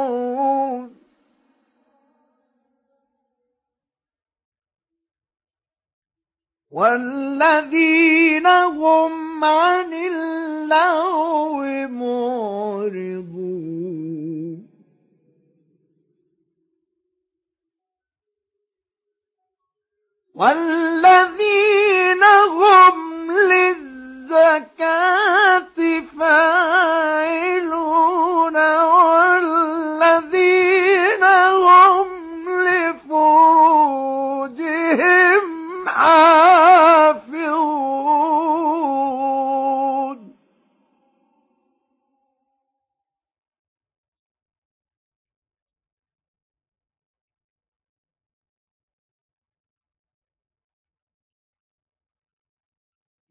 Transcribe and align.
والذين 6.70 8.46
هم 8.46 9.44
عن 9.44 9.92
اللغو 9.92 11.88
معرضون. 11.88 13.30
والذين 20.40 22.22
هم 22.48 22.96
للزكاة 23.52 24.88
فاعلون 26.18 27.76
والذين 28.84 30.79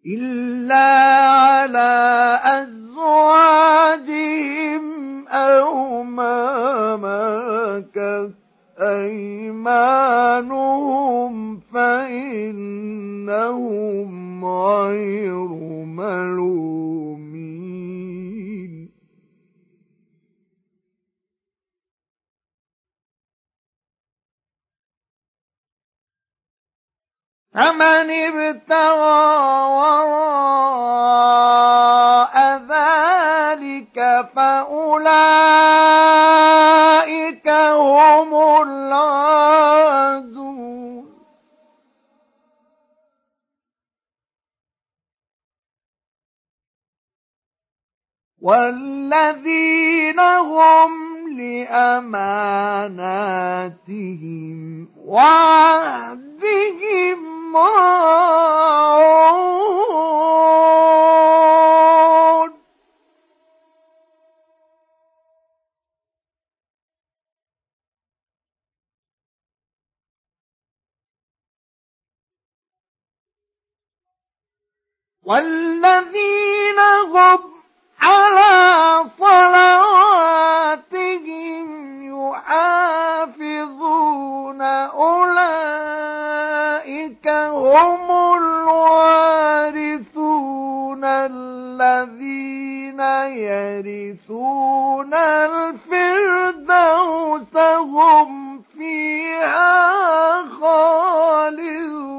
إلا 0.10 0.88
على 1.30 2.40
أزواجهم 2.64 4.00
أو 5.28 6.04
ما 6.04 6.96
ملكت 6.96 8.34
أيمانهم 10.40 11.60
فإنهم 11.74 12.90
غير 14.46 15.38
ملومين 15.86 17.29
فمن 27.54 28.12
ابتغى 28.12 29.30
وراء 29.78 30.70
ذلك 32.70 33.98
فأولئك 34.36 35.10
هم 37.50 38.34
العادون. 38.62 40.10
والذين 48.42 50.20
هم 50.20 50.92
لأماناتهم 51.38 52.50
وعهدهم 55.06 56.20
راعون 57.56 59.10
والذين 75.24 76.80
هم 77.14 77.40
على 78.02 79.06
صلواتهم 79.20 80.50
يحافظون 82.04 83.60
أولئك 86.90 87.28
هم 87.28 88.12
الوارثون 88.38 89.04
الذين 91.06 93.00
يرثون 93.38 95.14
الفردوس 95.94 96.68
هم 97.58 98.62
فيها 98.78 100.44
خالدون. 100.62 102.19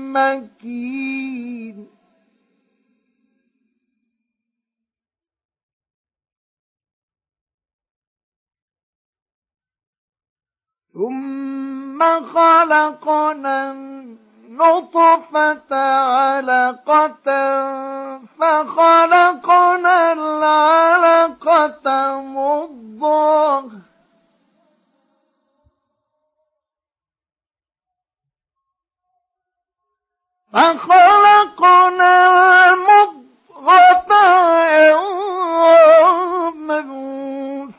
مكين 0.13 1.87
ثم 10.93 11.99
خلقنا 12.25 13.71
النطفة 13.71 15.75
علقة 15.75 17.27
فخلقنا 18.39 20.13
العلقة 20.13 22.21
مضغة. 22.21 23.90
فخلقنا 30.53 32.13
المضغة 32.73 34.13
عظاما 36.01 36.81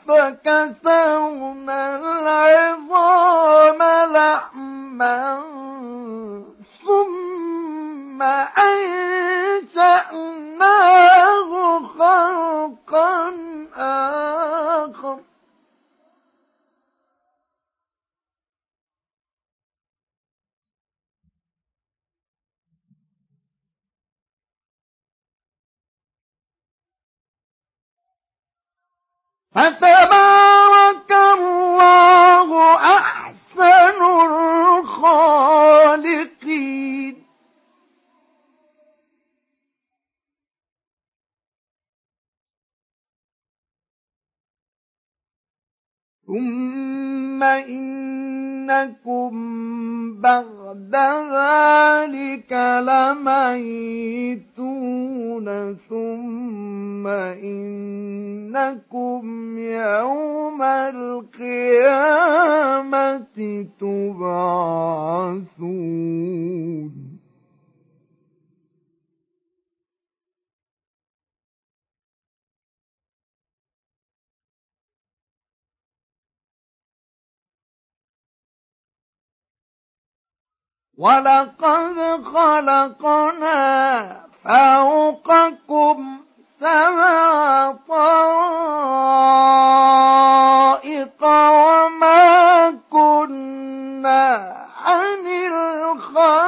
فكسونا 0.07 1.79
العظام 1.95 3.81
لحما 4.13 5.19
ثم 6.85 8.21
أنشأناه 10.23 11.51
خلقا 11.97 13.22
فتبارك 29.55 31.11
الله 31.11 32.75
أحسن 32.75 33.99
الخالقين. 35.95 37.22
ثم 46.33 47.43
إنكم 47.43 49.31
بعد 50.21 50.95
ذلك 51.33 52.51
لميتون 52.87 54.67
ثم 55.89 57.07
إنكم 57.47 59.23
يوم 59.59 60.61
القيامة 60.61 62.03
تبعثون 63.79 65.53
ولقد 80.97 82.23
خلقنا 82.33 84.23
فوقكم 84.43 86.17
سبع 86.59 87.71
طرائق 87.87 88.53
وما 91.23 92.71
كنا 92.91 94.53
عن 94.85 95.27
الخلق 95.27 96.42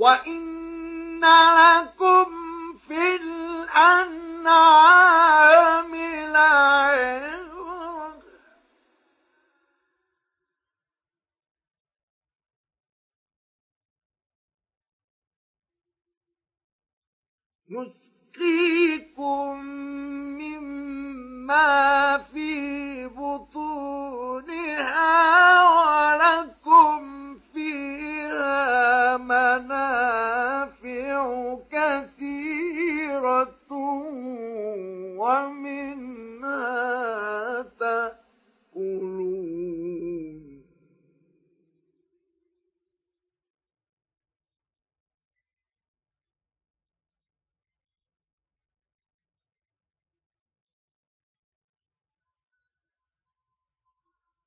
وإن 0.00 1.20
لكم 1.20 2.26
في 2.88 3.16
الأنعام 3.16 4.40
لعبرة 6.32 7.60
نسقيكم 18.30 19.56
مما 20.40 22.18
في 22.18 23.06
بطونها 23.06 24.70
ولكم 25.64 26.19
تأكلون. 37.80 39.50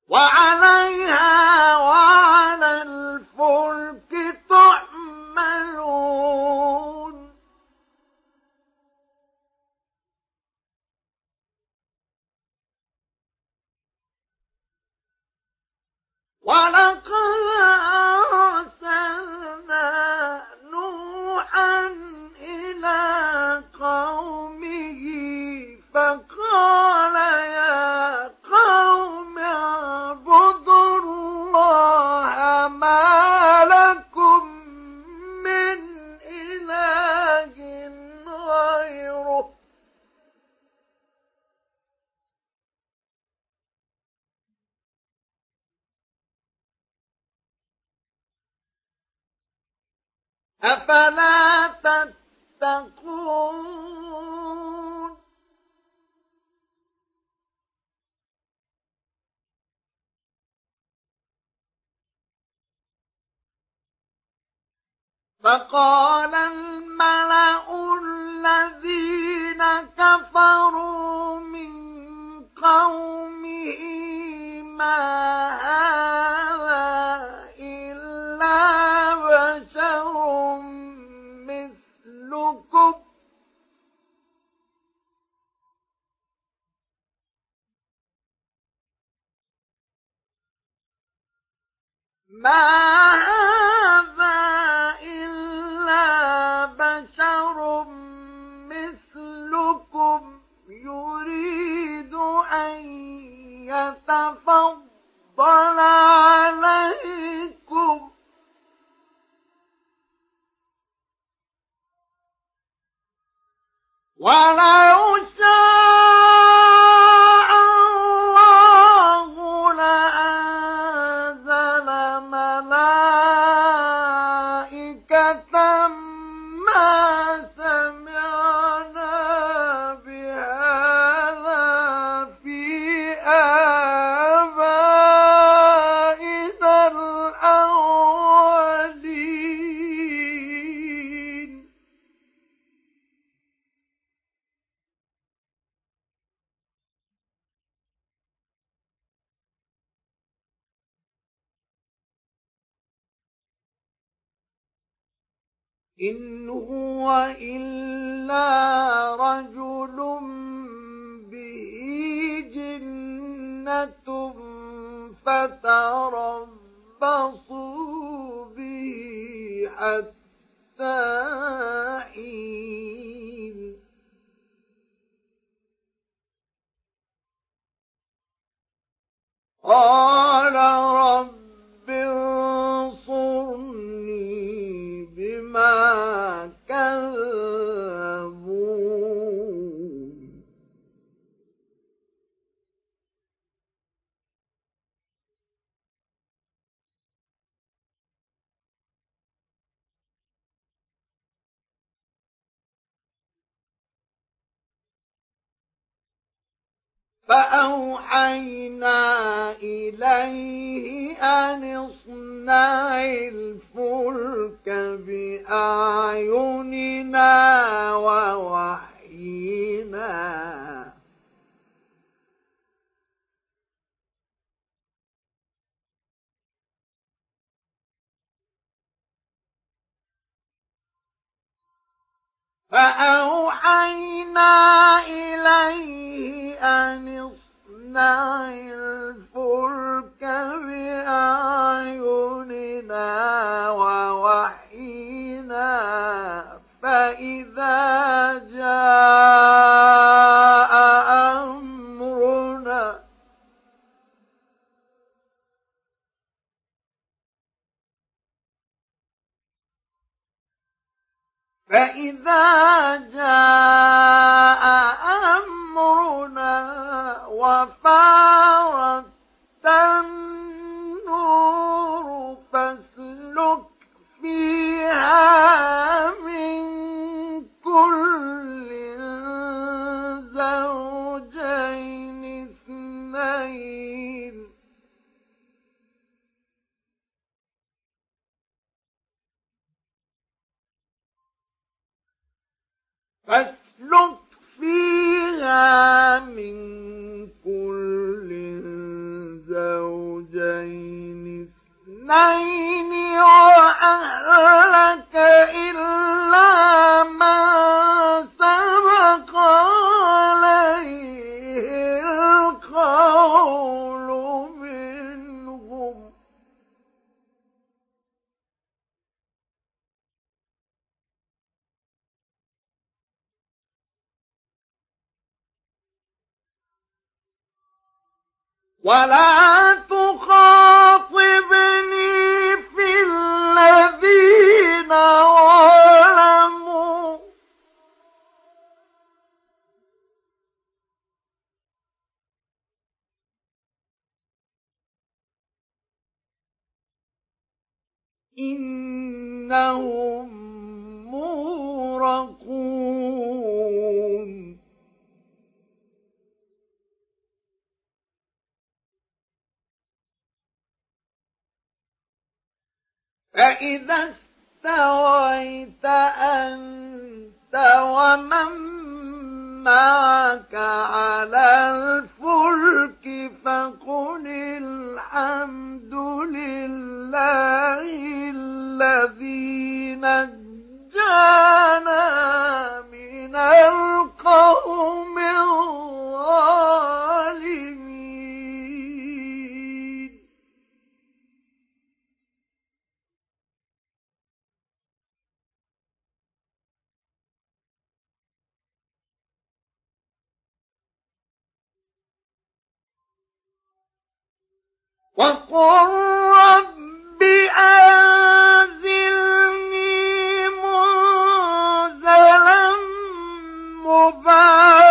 وعليها 0.08 1.78
وعلى 1.78 2.82
الفلك 2.82 4.12
تحملون. 4.50 5.64
ولقد 16.44 17.46
أرسلنا 18.32 19.88
نوحا 20.70 21.86
إلى 22.40 23.62
قومه 23.80 25.02
فقال 25.94 27.14
يا 27.50 28.33
أفلا 50.64 51.68
تتقون؟ 52.60 53.64
فقال 65.44 66.34
الملأ 66.34 67.64
الذين 68.00 69.62
كفروا 69.98 71.40
من 71.40 71.72
قومه 72.62 73.80
ما 74.62 75.63
ما 92.44 93.14
هذا 93.14 94.36
إلا 95.02 96.04
بشر 96.66 97.84
مثلكم 98.68 100.40
يريد 100.68 102.14
أن 102.52 102.84
يتفضل 103.64 104.82
عليكم 106.38 107.30
ولو 114.18 115.16
إن 115.16 116.03
قال 179.64 180.03
فأوحينا 207.64 209.52
إليه 209.52 211.16
أن 211.16 211.76
اصنع 211.76 213.04
الفلك 213.04 214.68
بأعيننا 215.48 216.34
ووحينا. 217.96 219.54
فأوحينا 232.70 234.52
إليه 235.06 236.54
أن 236.58 237.08
بأعيننا 242.24 243.70
ووحينا 243.70 245.64
فإذا 246.82 247.78
جاء 248.38 249.14
أمرنا 251.38 253.00
فإذا 261.70 262.96
جاء 262.96 264.64
أمرنا 265.36 266.73
وفارت 267.44 269.04
النور 269.66 271.26
فاسلك 272.52 273.64
فيها 274.20 276.10
من 276.10 276.64
كل 277.64 278.68
زوجين 280.32 282.22
اثنين. 282.48 284.36
فاسلك 293.26 294.18
فيها 294.58 296.20
من 296.20 297.03
كل 297.44 298.30
زوجين 299.48 301.24
اثنين 301.86 302.92
وأهلك 303.56 305.03
فإذا 363.34 363.94
استويت 364.64 365.84
أنت 365.84 367.54
ومن 367.82 368.52
معك 369.62 370.54
على 370.54 371.70
الفلك 371.70 373.32
فقل 373.44 374.26
الحمد 374.62 375.94
لله 376.34 377.80
الذي 378.30 379.94
نجانا 379.94 381.73
وقل 405.16 405.90
رب 406.34 407.22
أنزلني 408.84 410.48
منزلا 411.28 412.24
مباركا 413.84 414.83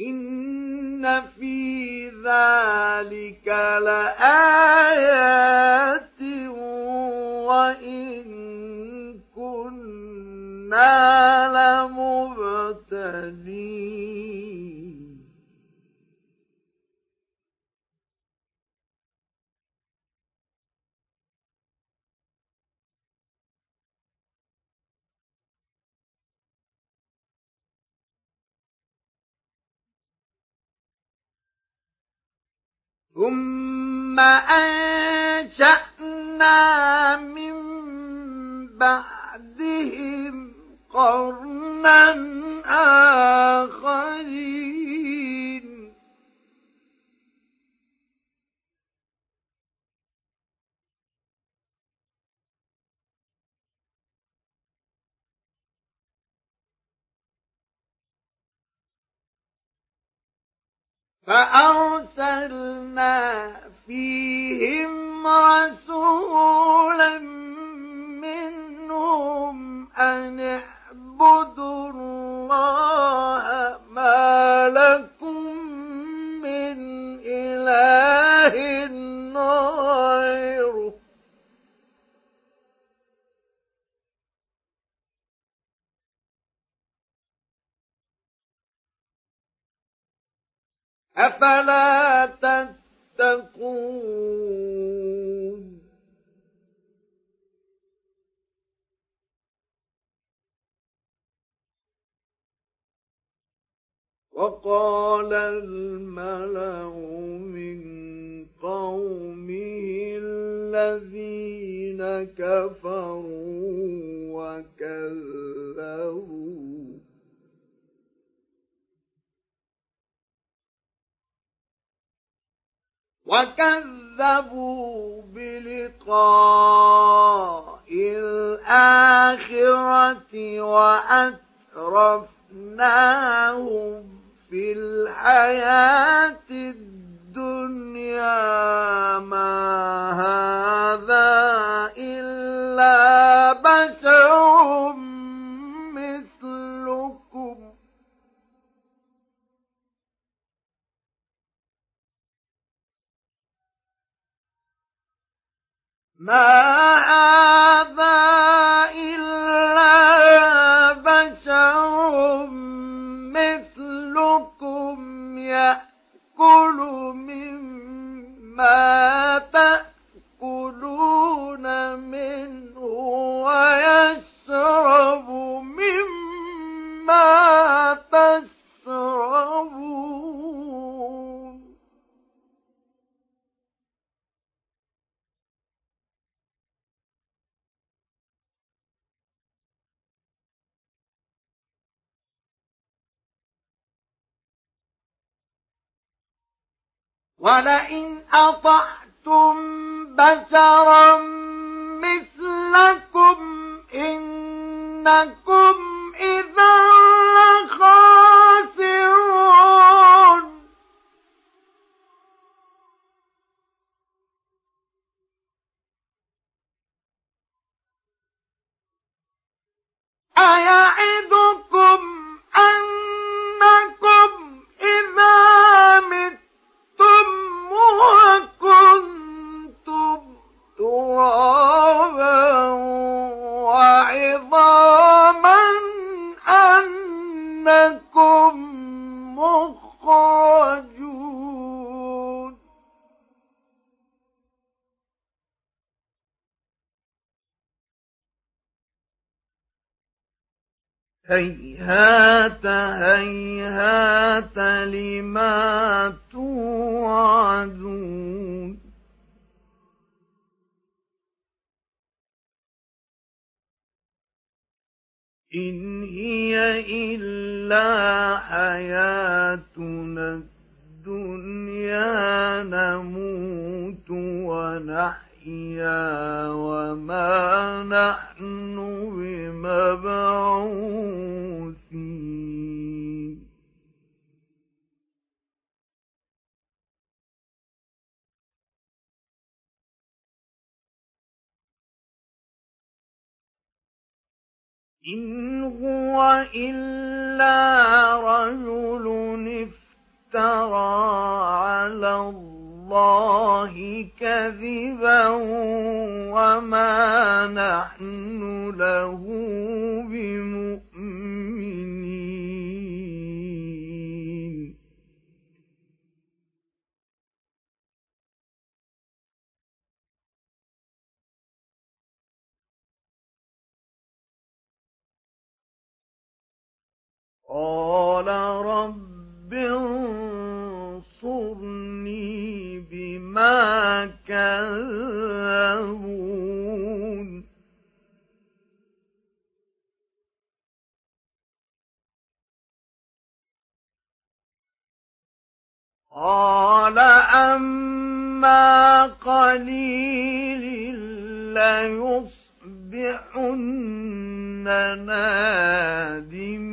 إن 0.00 1.22
في 1.38 2.08
ذلك 2.08 3.48
لآيات 3.82 5.02
وإن 7.48 8.24
كنا 9.34 11.06
لمبتلين 12.76 14.15
ثم 33.16 34.20
أنشأنا 35.40 36.36
من 37.16 37.56
بعدهم 38.78 40.52
قرنا 40.90 42.12
آخرين 43.62 45.15
فأرسلنا 61.26 63.16
فيهم 63.86 65.26
رسولا 65.26 67.18
منهم 68.22 69.88
أن 69.98 70.40
اعبدوا 70.40 71.90
الله 71.90 73.78
ما 73.90 74.68
لكم 74.68 75.42
من 76.42 76.76
إله 77.26 78.86
غيره. 79.36 80.85
أفلا 91.16 92.26
تتقون؟ 93.16 94.26
وقال 104.36 105.32
الملأ 105.32 106.88
من 107.38 107.80
قومه 108.62 110.16
الذين 110.22 112.02
كفروا 112.36 113.56
وكذبوا 114.36 115.56
وكذبوا 123.36 125.22
بلقاء 125.34 126.16
الآخرة 128.16 129.40
وأترفناهم 130.60 131.36
في 134.50 134.72
الحياة 134.72 136.50
الدنيا. 136.50 136.96
ما 139.18 140.12
هذا 140.12 141.26
إلا 141.98 143.52
بشر. 143.52 144.05
ما 156.26 156.98
هذا 157.06 158.18
إلا 158.94 159.92
بشر 160.92 162.46
مثلكم 163.36 164.98
يأكل 165.38 166.78
مما 167.14 168.78
تأكلون 170.42 171.66
منه 171.98 172.80
ويشرب 173.46 175.30
مما 175.62 177.26
ولئن 197.46 198.22
أطعتم 198.32 199.54
بشرا 200.16 201.16
مثلكم 202.02 203.38
إنكم 203.94 205.74
إذا 206.20 206.76
لخاسرون. 207.66 208.26
أيعدكم 220.38 222.00
أنكم 222.56 223.25
هيهات 251.85 252.24
إلا 296.54 297.56
رجل 298.20 299.68
افترى 299.68 300.94
على 301.44 302.14
الله 302.16 303.74
كذبا 304.20 305.28
وما 306.34 307.46
نحن 307.46 308.15
ليصبحن 352.76 354.64
نادمين 355.06 356.66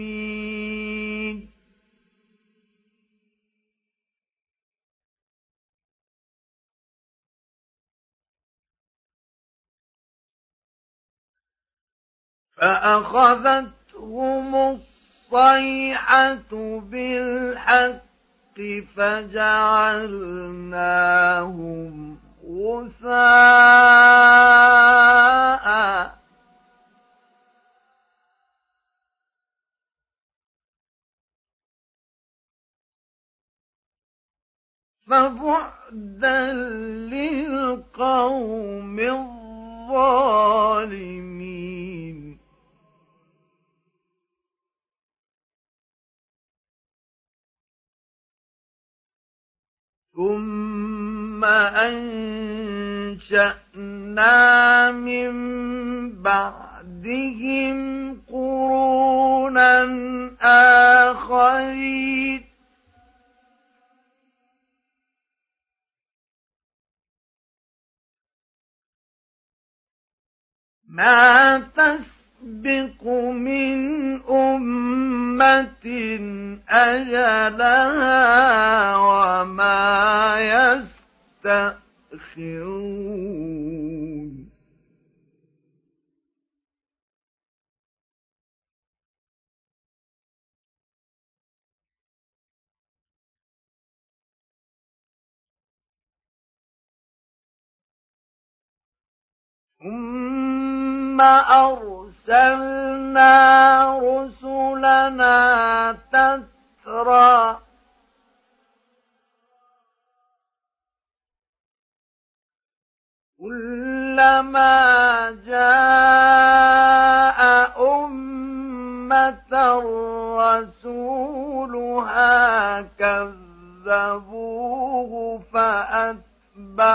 فأخذتهم 12.57 14.55
الصيحة 14.55 16.79
بالحق 16.79 18.03
فجعلناهم 18.95 20.33
غثاء. 22.43 23.83
فبعدا 35.07 36.53
للقوم 37.13 38.99
الظالمين. 38.99 39.53
ثم 50.15 51.43
أنشأنا 53.33 53.41
من 54.91 55.31
بعدهم 56.21 57.77
قرونا 58.29 59.83
آخرين 61.11 62.43
ما 70.87 71.57
تسبق 72.43 73.07
من 73.31 74.21
أمة 74.29 75.85
أجلها 76.69 78.17
وما 78.97 80.35
يستأخرون 81.45 82.63
ثم 99.83 101.21
أرسلنا 102.29 103.99
رسلنا 103.99 105.37
تترى. 106.11 107.59
كلما 113.39 114.71
جاء 115.45 117.39
أمة 118.05 119.53
رسولها 120.39 122.31
كذبوه 122.81 124.31
فأتبعنا 125.53 126.93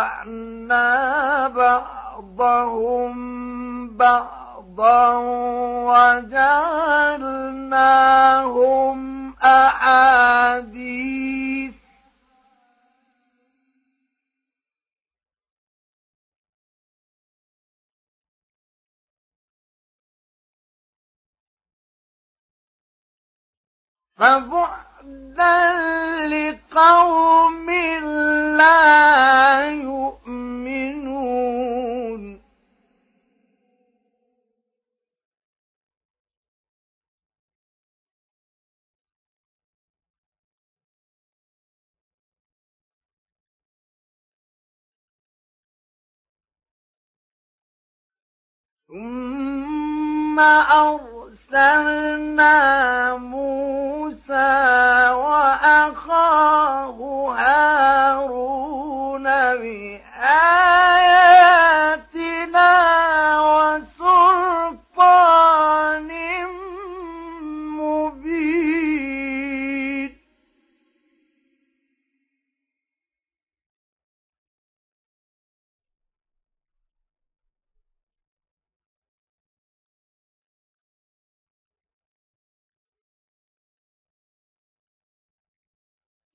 بعضهم 1.48 3.18
بعضا. 3.96 4.47
وجعلناهم 4.78 6.58
أحاديث. 9.42 11.08
فبعدا 24.16 25.72
لقوم 26.28 27.70
لا 28.58 29.70
يؤمنون. 29.70 30.98
ثم 48.88 50.38
أرسلنا 51.50 52.56
موسى 53.16 54.32
وأخاه 55.12 56.96
هارون 57.38 59.24
بآياتنا 59.56 60.08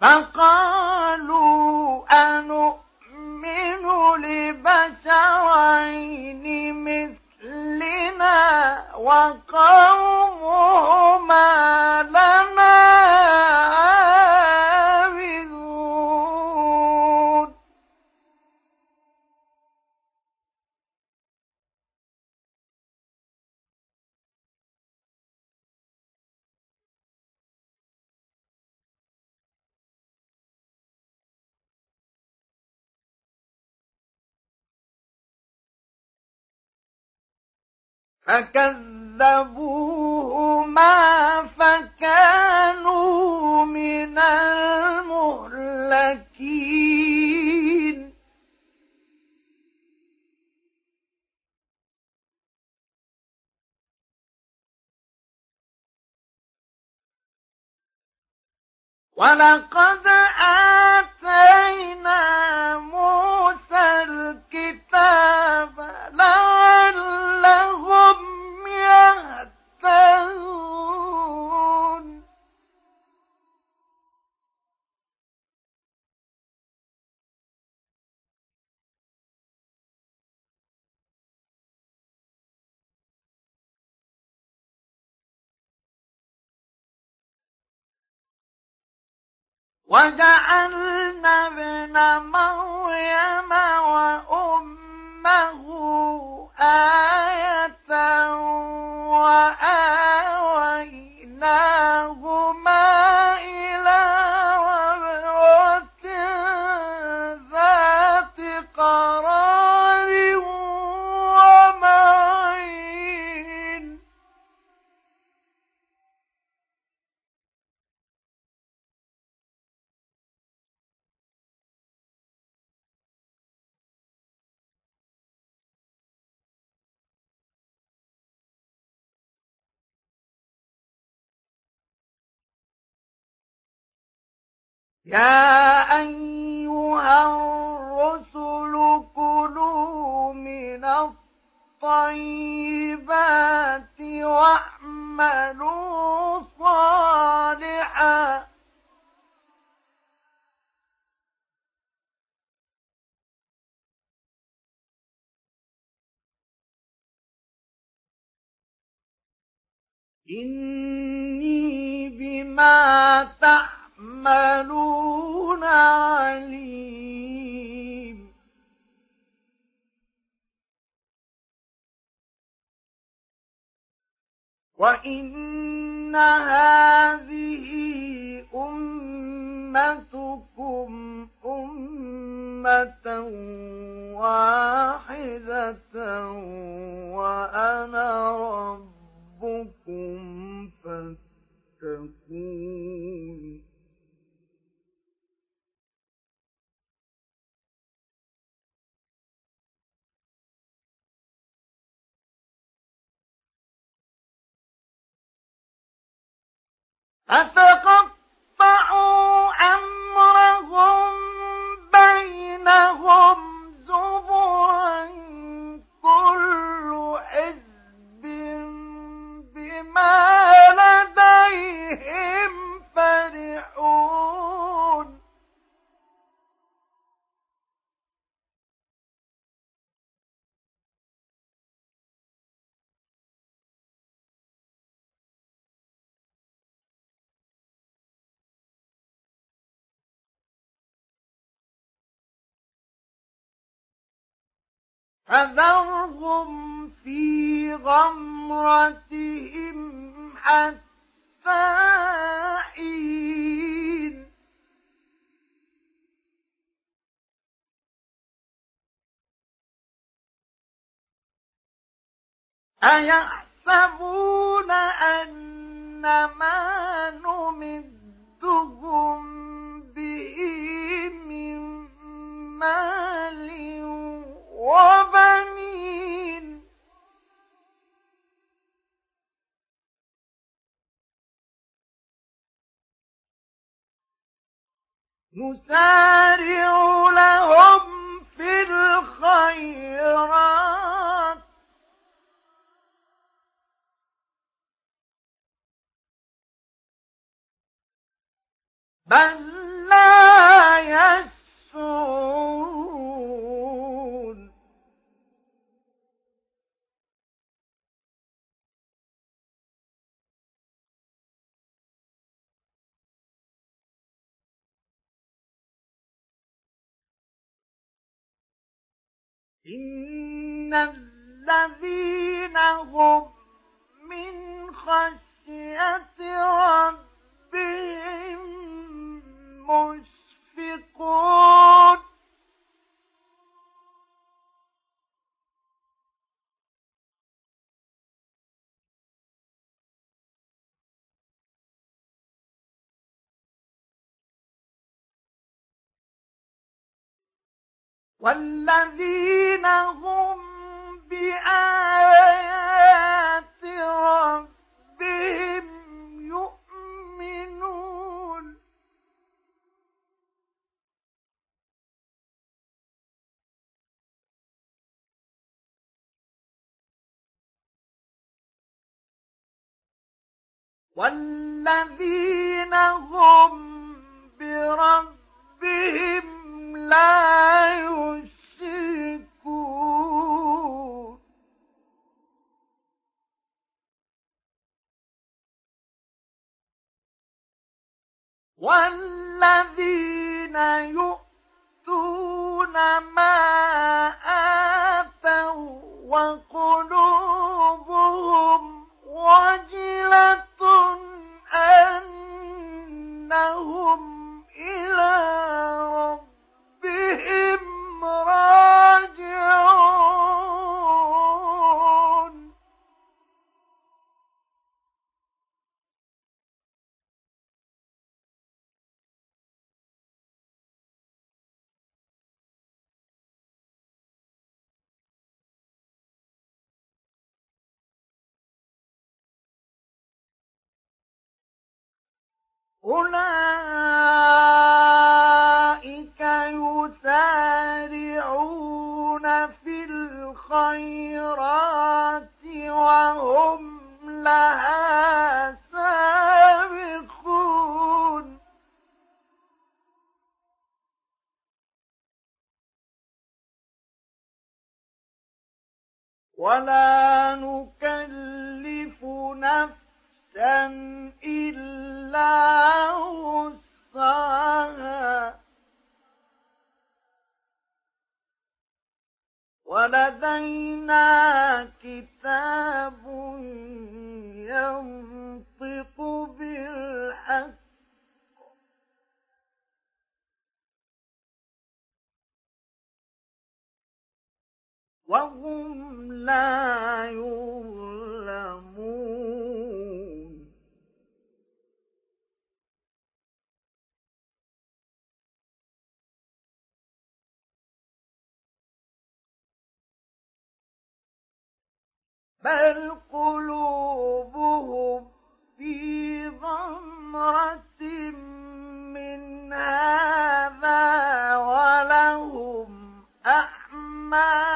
فقالوا 0.01 1.57
أنؤمن 2.11 3.85
لبشرين 4.25 5.65
مثلنا 6.83 8.37
وقومهما 8.97 10.37
فكذبوهما 38.27 39.77
فكانوا 41.57 42.97
من 43.65 44.17
المهلكين. 44.17 45.27
ولقد 59.17 60.07
آتينا 60.97 62.21
موسى 62.77 64.03
الكتاب 64.03 65.73
لعلهم 66.13 67.57
وجعلنا 89.87 91.47
ابن 91.47 91.95
مريم 92.27 93.51
وأمه 93.91 94.86
آية 96.59 97.71
وآويناهما 101.57 102.96
يا 135.07 135.97
أيها 135.99 137.27
الرسل 137.27 138.73
كلوا 139.15 140.33
من 140.33 140.85
الطيبات 141.83 142.51
واعملوا 144.21 145.67
صالحا. 146.59 148.47
إني 160.29 162.09
بما 162.09 163.23
تعملون 163.41 163.76
عليم. 165.63 167.07
وإن 174.77 176.15
هذه 176.15 177.67
أمتكم 178.55 180.07
أمة 181.45 183.19
واحدة 184.13 185.77
وأنا 187.11 188.37
ربكم 189.41 190.17
فاتقون. 191.81 193.66
فتقطعوا 207.27 209.17
أمرهم 209.73 211.13
بينهم 211.93 213.39
زبرا 213.87 215.07
كل 216.01 217.17
حزب 217.25 218.21
بما 219.55 220.56
فذرهم 245.27 246.89
في 247.03 247.73
غمرتهم 247.73 249.27
حتى 250.37 251.77
حين. 252.73 254.27
أيحسبون 262.83 264.71
أن 264.71 266.01
ما 266.25 267.09
نمدهم 267.09 268.67
به 269.81 270.37
من 271.25 271.57
مال 272.59 273.76
وبنين. 274.67 276.45
نسارع 285.33 287.09
لهم 287.09 288.19
في 288.37 288.61
الخيرات. 288.61 290.37
بل 299.05 299.87
لا 299.89 300.79
يشعرون 300.79 301.27
إن 319.67 320.73
الذين 320.73 322.57
هم 322.57 323.29
من 324.03 324.71
خشية 324.75 326.07
ربهم 326.87 328.41
مشفقون 330.57 331.97
والذين 348.19 349.65
هم 349.65 350.39
بآيات 351.09 352.57
ربهم 354.03 355.65
يؤمنون. 356.21 356.57
والذين 370.95 372.73
هم 372.73 373.53
بربهم 374.39 376.36
لا 376.89 377.73
يشركون. 377.73 378.37
والذين 388.57 390.55
يؤتون 390.95 392.73
ما 392.97 393.37
آتوا 394.99 395.81
وقلوبهم 396.13 397.47
وجلة 399.05 400.61
أنهم 403.13 404.01
إلى 404.55 405.56
أولئك 432.87 433.17
يسارعون 437.57 438.27
في 439.47 439.83
الخيرات 439.83 441.49
وهم 442.69 443.81
لها 444.23 445.57
سابقون. 445.71 447.17
ولا 456.37 457.35
نكلف 457.35 459.03
نفسا 459.35 459.86
إلا 461.23 462.33
وسعها 463.95 464.37
ولدينا 469.65 471.05
كتاب 471.83 473.03
ينطق 474.49 476.01
بالحق 476.39 477.57
وهم 485.07 486.13
لا 486.13 487.05
يظلمون 487.09 487.96
بل 502.47 502.79
قلوبهم 503.13 505.07
في 505.57 506.27
غمرة 506.27 507.81
من 508.95 509.53
هذا 509.53 511.37
ولهم 511.37 513.03
أعمال 513.25 514.46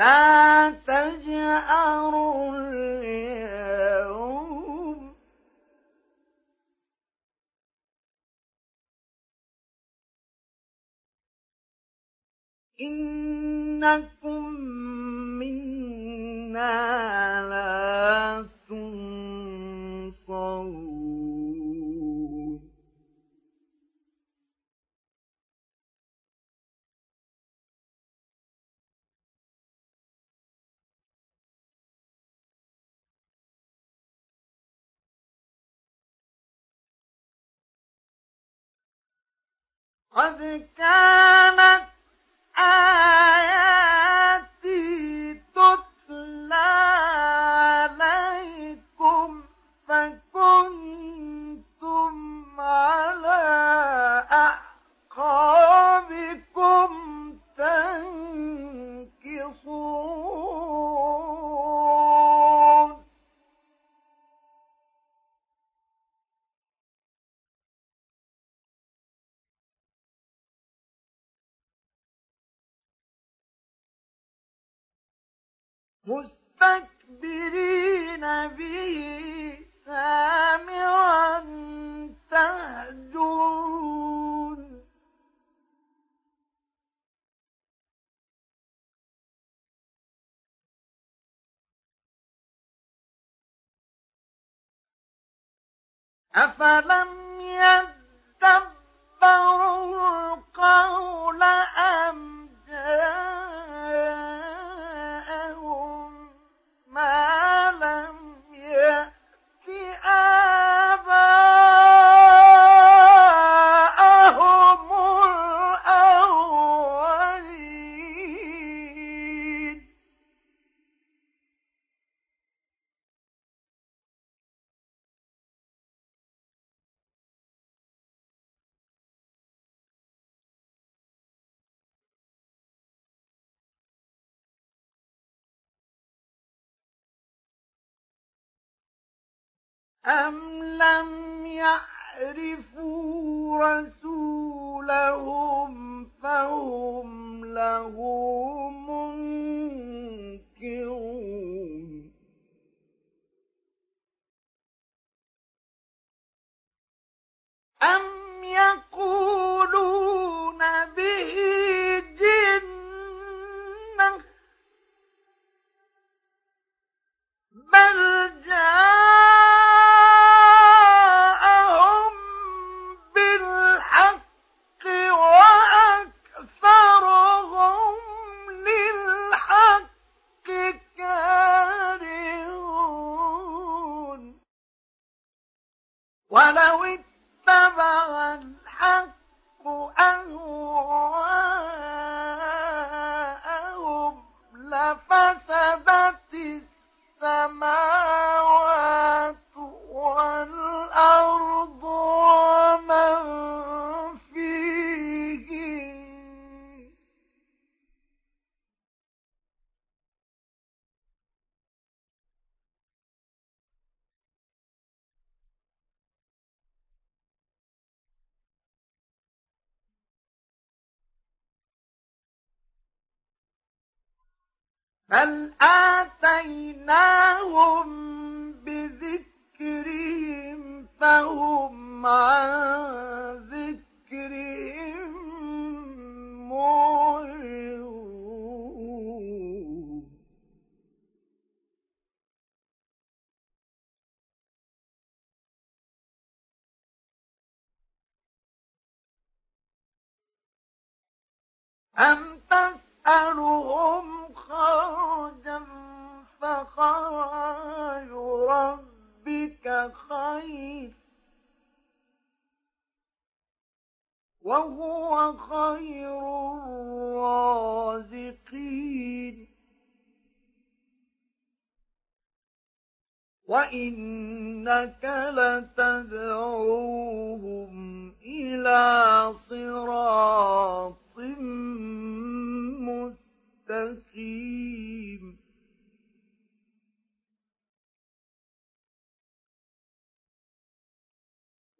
لا 0.00 0.70
تجأروا 0.86 2.56
اليوم. 2.56 3.20
إنكم 12.80 14.44
منا 15.38 16.72
لا 17.50 18.46
تنصرون. 18.68 20.59
قد 40.12 40.68
كانت 40.76 41.82
آه 42.58 43.19
فلا 96.60 96.89
أم 157.82 158.44
يقول 158.44 159.39
وإنك 273.70 275.04
لتدعوهم 275.78 277.70
إلى 278.22 279.34
صراط 279.48 281.18
مستقيم 283.68 285.22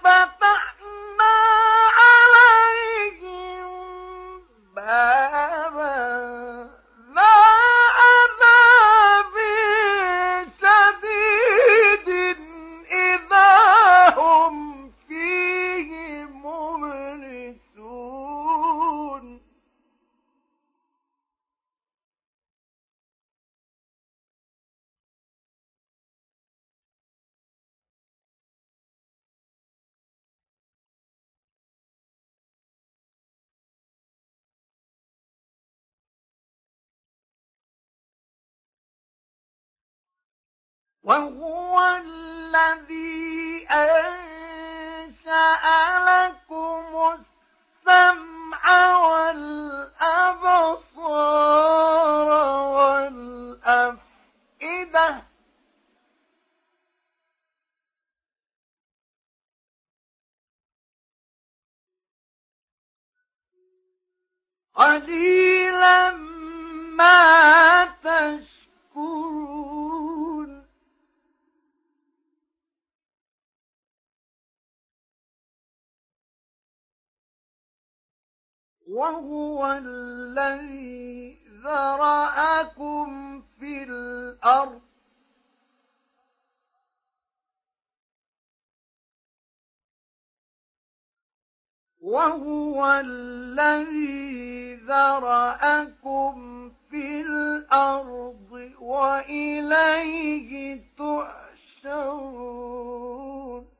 وهو 41.04 41.80
الذي 42.04 43.66
أنشأ 43.70 45.24
لكم 46.08 47.18
السمع 47.84 48.64
والأبصار 48.96 49.88
والأفئدة. 53.66 54.04
قليلا 64.74 66.10
ما 66.96 67.84
تشكرون. 67.84 69.63
وهو 78.94 79.66
الذي 79.66 81.38
ذرأكم 81.64 83.42
في 83.42 83.82
الأرض. 83.82 84.82
وهو 92.00 93.00
الذي 93.04 94.74
ذرأكم 94.74 96.70
في 96.90 97.20
الأرض 97.20 98.72
وإليه 98.80 100.80
تحشرون. 101.82 103.73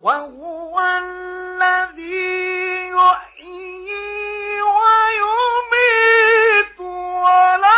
وهو 0.00 0.80
الذي 0.80 2.88
يحيي 2.88 4.62
ويميت 4.62 6.80
وله 6.80 7.75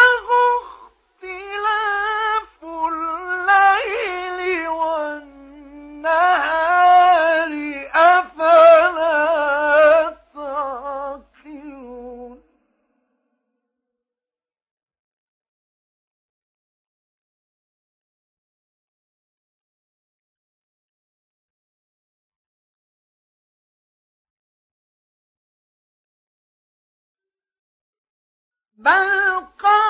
بل 28.78 28.90
قالوا 29.58 29.87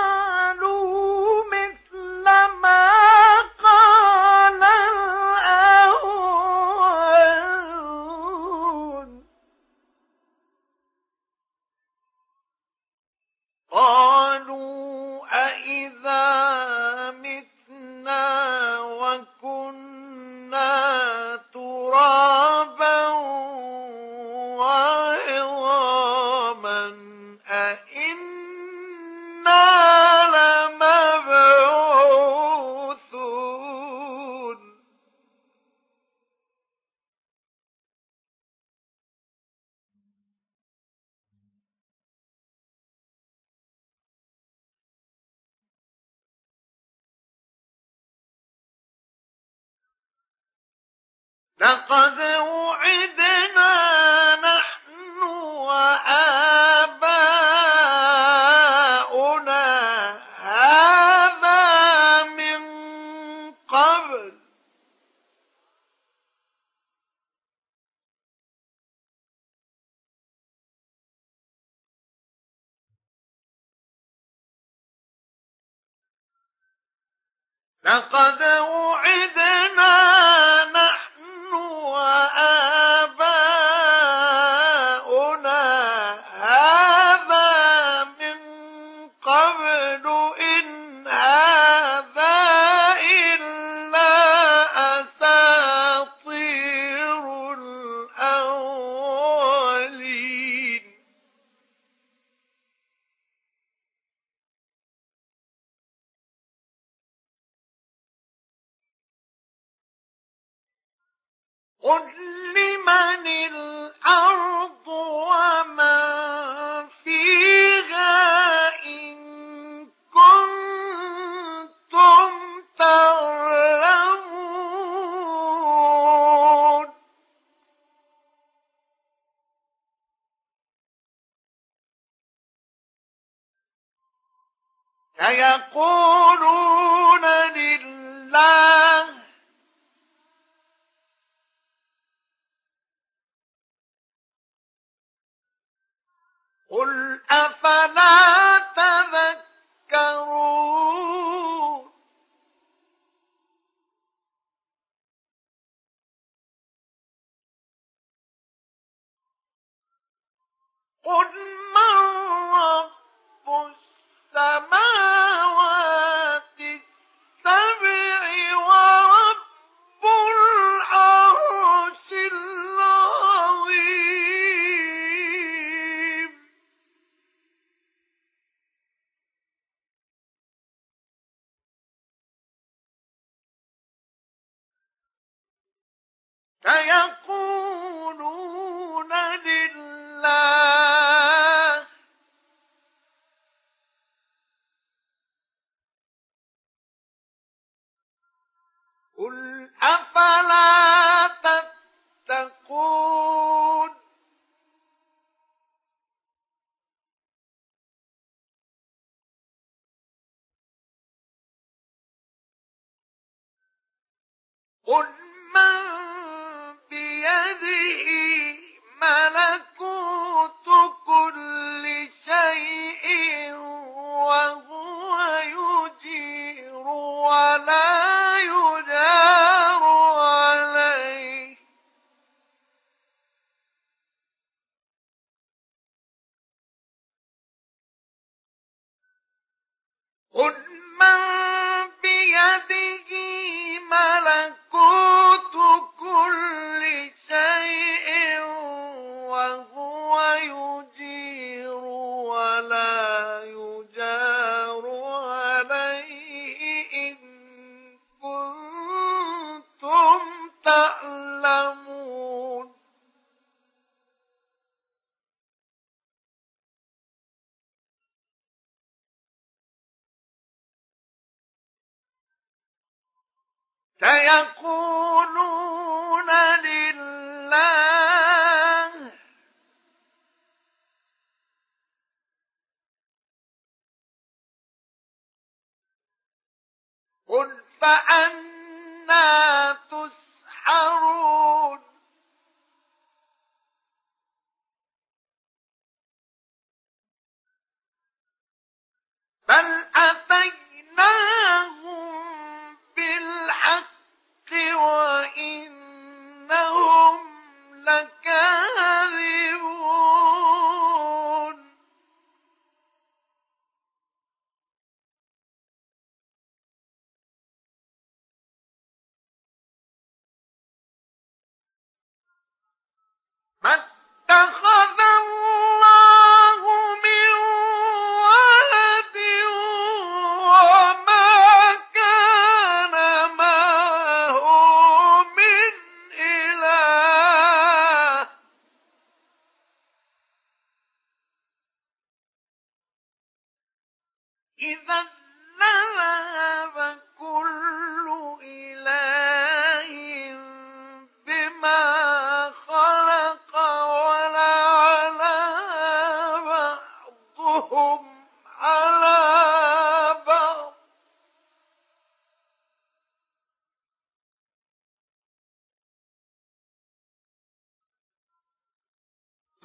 سيقولون 274.58 274.97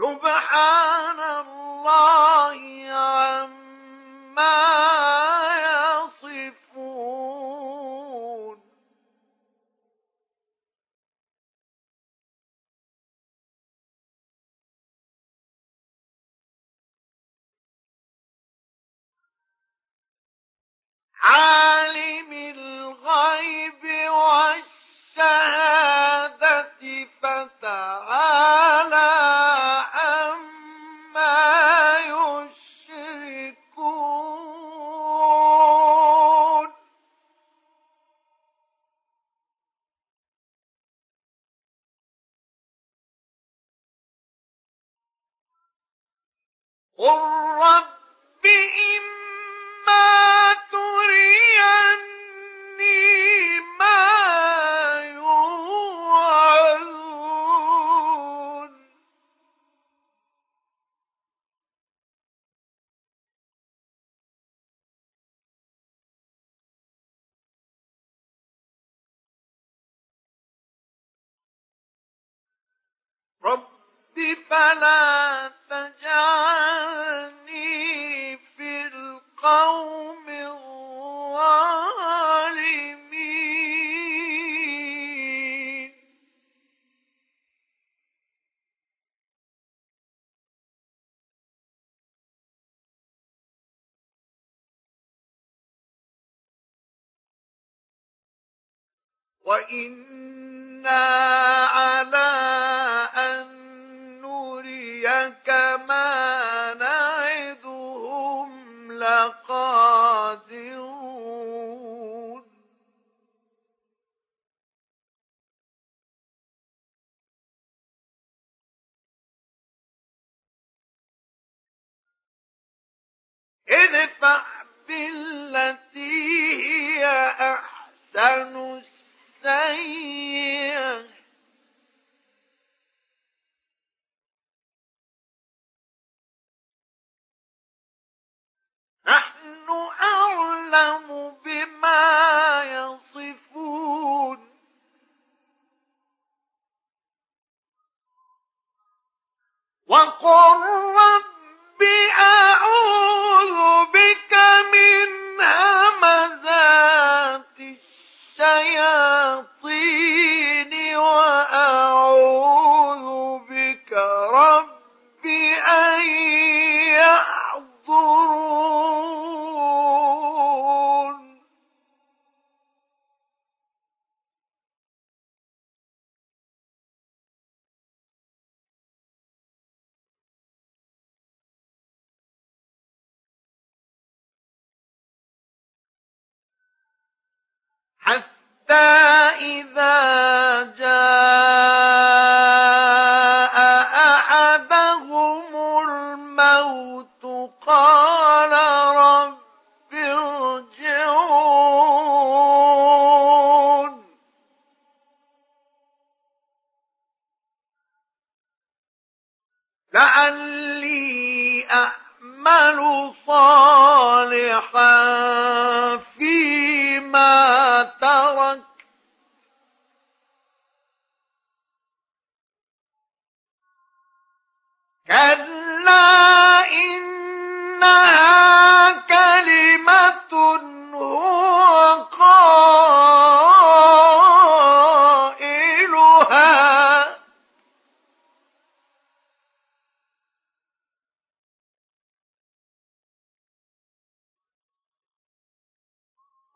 سبحان 0.04 1.20
الله. 1.20 2.33
وإنا 99.54 101.06
على 101.66 102.30
أن 103.16 103.48
نريك 104.22 105.50
ما 105.88 106.74
نعدهم 106.74 108.52
لقادرون 108.92 110.04
ادفع 123.70 124.46
بال 124.88 125.33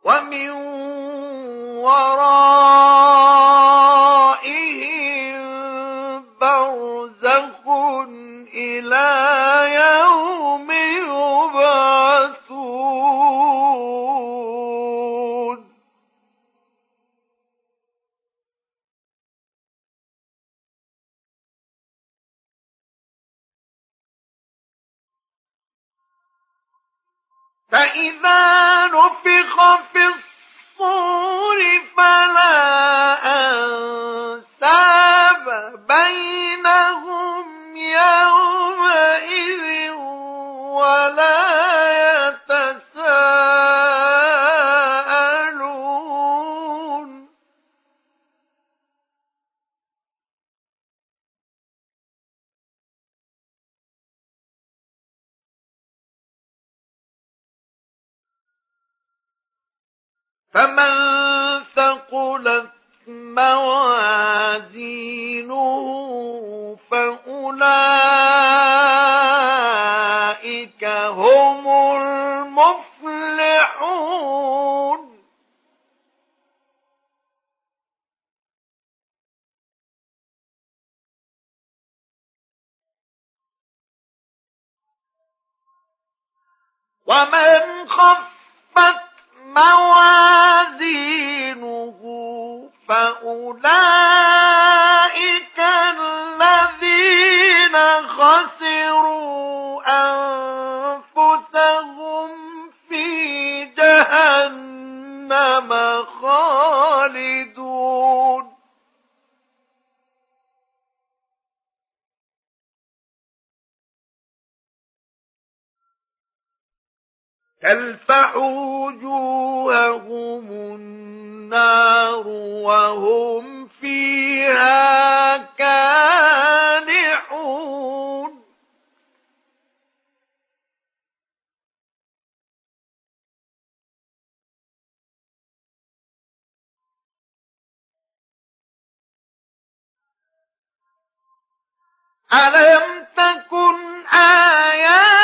ومن 0.08 0.49
وراءه 1.84 2.57
تلفح 117.62 118.36
وجوههم 118.36 120.08
النار 120.51 122.28
وهم 122.28 123.68
فيها 123.68 125.38
كالحون 125.38 125.97
ألم 142.34 143.08
تكن 143.16 144.05
آياتي 144.18 145.18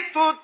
تكذبون 0.00 0.43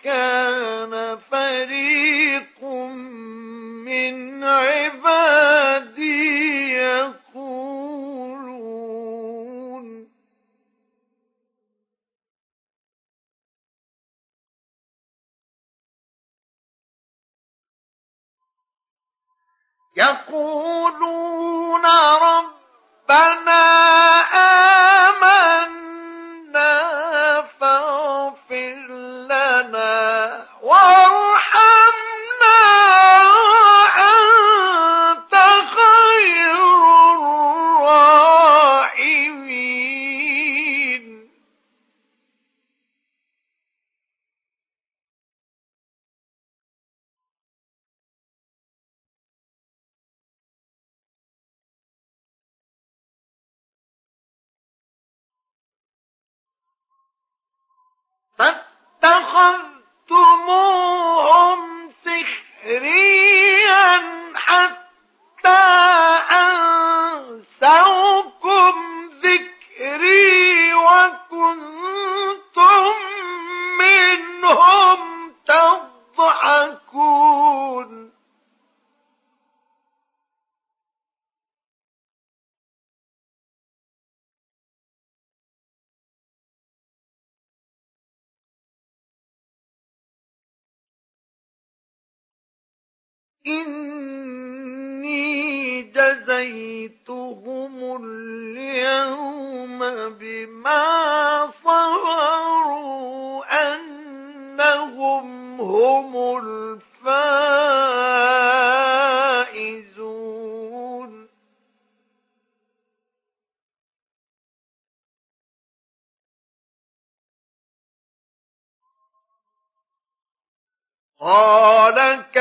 كان 0.04 1.18
فريق 1.32 2.64
من 3.86 4.44
عبادي 4.44 6.00
يقولون. 6.74 7.90
يقولون 19.98 21.29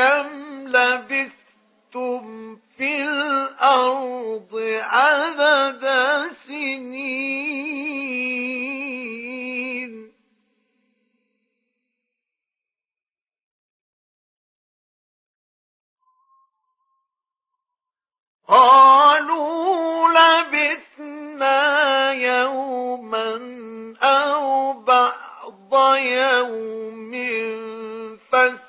كم 0.09 0.67
لبثتم 0.67 2.55
في 2.77 3.01
الأرض 3.01 4.79
عدد 4.81 5.85
سنين 6.47 7.69
قالوا 18.47 20.09
لبثنا 20.09 21.59
يوما 22.11 23.29
أو 24.01 24.73
بعض 24.73 25.73
يوم 25.97 27.13
العادين 27.13 28.68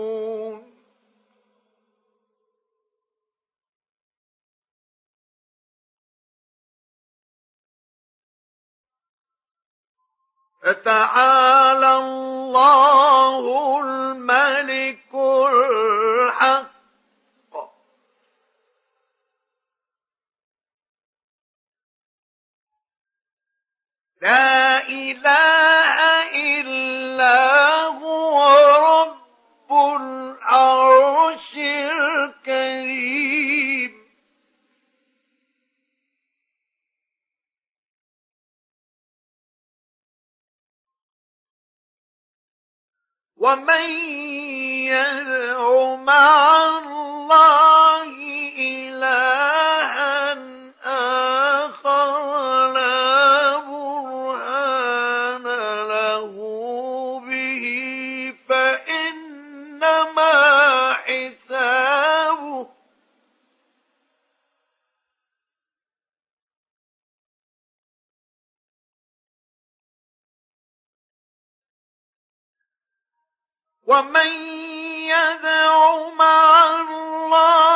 فتعالى 10.63 11.93
الله 11.97 13.81
الملك 13.81 15.15
الحق. 15.15 16.74
لا 24.25 24.89
إله 24.89 25.97
إلا 26.33 27.41
هو 28.01 28.37
رب 29.05 29.73
العرش 30.01 31.53
الكريم. 32.37 33.25
ومن 43.37 43.91
يدع 44.89 45.95
مع 45.97 46.79
الله 46.79 47.84
ومن 73.95 74.31
يدع 75.07 75.73
مع 76.19 76.67
الله 76.81 77.74